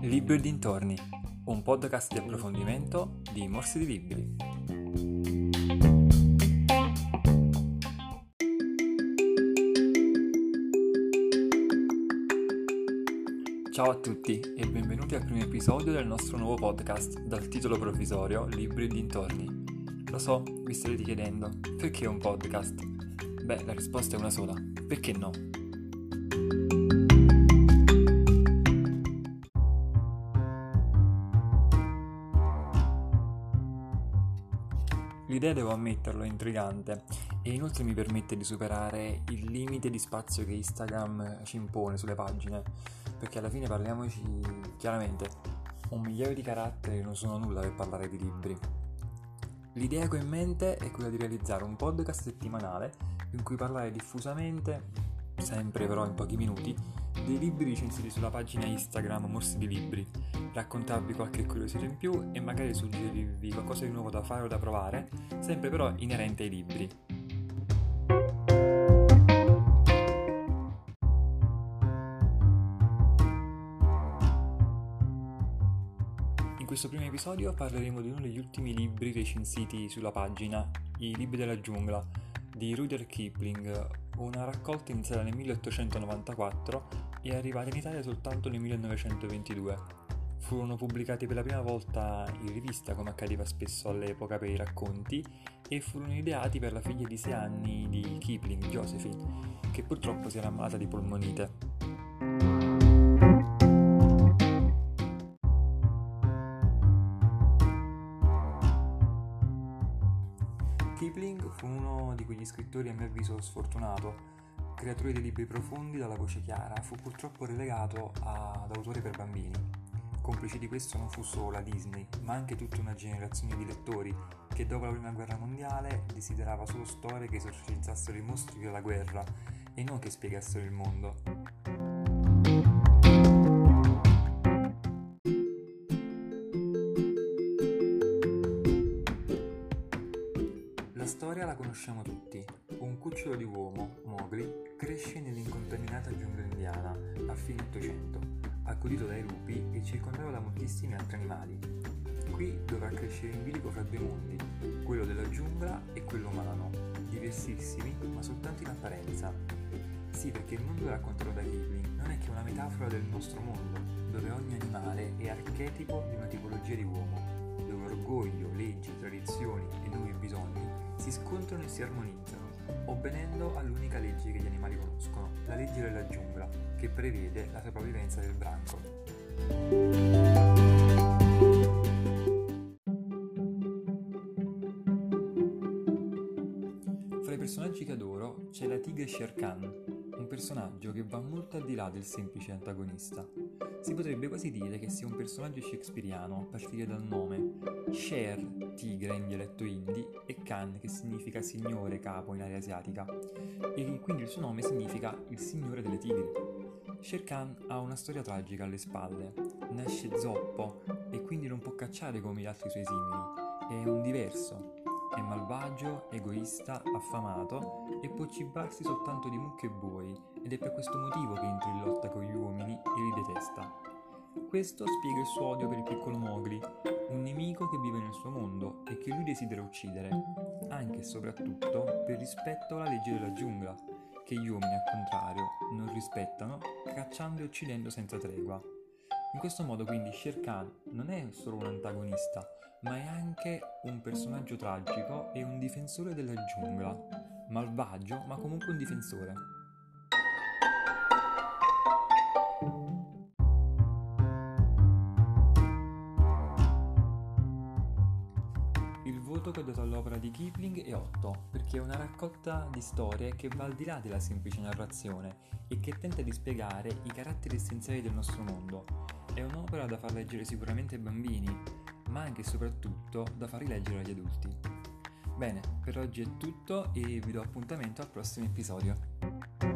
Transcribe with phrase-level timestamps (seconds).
[0.00, 0.96] Libri e dintorni,
[1.44, 4.36] un podcast di approfondimento di Morsi di Libri.
[13.70, 18.46] Ciao a tutti e benvenuti al primo episodio del nostro nuovo podcast dal titolo provvisorio
[18.46, 19.64] Libri e dintorni.
[20.10, 22.84] Lo so, vi starete chiedendo, perché un podcast?
[23.44, 24.54] Beh, la risposta è una sola,
[24.88, 25.30] perché no?
[35.30, 37.04] L'idea, devo ammetterlo, è intrigante
[37.42, 42.16] e inoltre mi permette di superare il limite di spazio che Instagram ci impone sulle
[42.16, 42.64] pagine,
[43.16, 44.20] perché alla fine parliamoci
[44.76, 45.30] chiaramente,
[45.90, 48.58] un migliaio di caratteri non sono nulla per parlare di libri.
[49.74, 52.92] L'idea che ho in mente è quella di realizzare un podcast settimanale
[53.30, 54.82] in cui parlare diffusamente,
[55.40, 56.74] sempre però in pochi minuti,
[57.24, 60.06] dei libri recensiti sulla pagina Instagram Morsi di Libri,
[60.52, 64.58] raccontarvi qualche curiosità in più e magari suggerirvi qualcosa di nuovo da fare o da
[64.58, 65.08] provare,
[65.40, 66.88] sempre però inerente ai libri.
[76.58, 81.36] In questo primo episodio parleremo di uno degli ultimi libri recensiti sulla pagina, I libri
[81.36, 82.04] della giungla,
[82.56, 86.88] di Rudyard Kipling, una raccolta iniziata nel 1894
[87.22, 89.76] e arrivata in Italia soltanto nel 1922.
[90.38, 95.24] Furono pubblicati per la prima volta in rivista, come accadeva spesso all'epoca per i racconti,
[95.68, 100.38] e furono ideati per la figlia di 6 anni di Kipling, Josephine, che purtroppo si
[100.38, 101.79] era ammalata di polmonite.
[111.20, 114.14] Kipling fu uno di quegli scrittori a mio avviso sfortunato,
[114.74, 119.52] creatore di libri profondi dalla voce chiara, fu purtroppo relegato ad autore per bambini.
[120.22, 124.16] Complice di questo non fu solo la Disney, ma anche tutta una generazione di lettori
[124.48, 129.22] che dopo la prima guerra mondiale desiderava solo storie che esorcizzassero i mostri della guerra
[129.74, 131.79] e non che spiegassero il mondo.
[141.10, 142.42] Storia la conosciamo tutti.
[142.78, 148.20] Un cucciolo di uomo, Mowgli, cresce nell'incontaminata giungla indiana a fine Ottocento,
[148.62, 151.58] accudito dai lupi e circondato da moltissimi altri animali.
[152.30, 154.36] Qui dovrà crescere in bilico fra due mondi,
[154.84, 156.70] quello della giungla e quello umano,
[157.08, 159.34] diversissimi ma soltanto in apparenza.
[160.12, 163.80] Sì, perché il mondo raccontato da Kipling non è che una metafora del nostro mondo,
[164.12, 167.39] dove ogni animale è archetipo di una tipologia di uomo,
[167.92, 170.60] orgoglio, leggi, tradizioni e nuovi bisogni
[170.96, 172.48] si scontrano e si armonizzano,
[172.86, 178.20] obbedendo all'unica legge che gli animali conoscono, la legge della giungla, che prevede la sopravvivenza
[178.20, 178.78] del branco.
[187.22, 189.89] Fra i personaggi che adoro c'è la tigre Shere Khan,
[190.30, 193.26] personaggio che va molto al di là del semplice antagonista.
[193.80, 197.54] Si potrebbe quasi dire che sia un personaggio shakespeariano a partire dal nome.
[197.90, 198.40] Sher,
[198.76, 203.04] tigre in dialetto hindi, e Khan che significa signore capo in area asiatica,
[203.74, 206.30] e quindi il suo nome significa il signore delle tigri.
[207.00, 209.34] Sher Khan ha una storia tragica alle spalle,
[209.72, 214.74] nasce zoppo e quindi non può cacciare come gli altri suoi simili, è un diverso,
[215.16, 220.72] è malvagio, egoista, affamato e può cibarsi soltanto di mucche e buoi ed è per
[220.72, 223.72] questo motivo che entra in lotta con gli uomini e li detesta.
[224.48, 226.60] Questo spiega il suo odio per il piccolo Mowgli,
[227.08, 230.10] un nemico che vive nel suo mondo e che lui desidera uccidere,
[230.68, 233.74] anche e soprattutto per rispetto alla legge della giungla,
[234.24, 235.44] che gli uomini al contrario
[235.76, 236.58] non rispettano,
[236.94, 238.79] cacciando e uccidendo senza tregua.
[239.32, 242.44] In questo modo quindi Shere Khan non è solo un antagonista,
[242.80, 246.96] ma è anche un personaggio tragico e un difensore della giungla,
[247.48, 249.59] malvagio ma comunque un difensore.
[259.42, 263.48] Voto che dato all'opera di Kipling è 8, perché è una raccolta di storie che
[263.48, 268.02] va al di là della semplice narrazione e che tenta di spiegare i caratteri essenziali
[268.02, 268.84] del nostro mondo.
[269.32, 271.48] È un'opera da far leggere sicuramente ai bambini,
[272.10, 274.48] ma anche e soprattutto da far rileggere agli adulti.
[275.38, 279.69] Bene, per oggi è tutto e vi do appuntamento al prossimo episodio.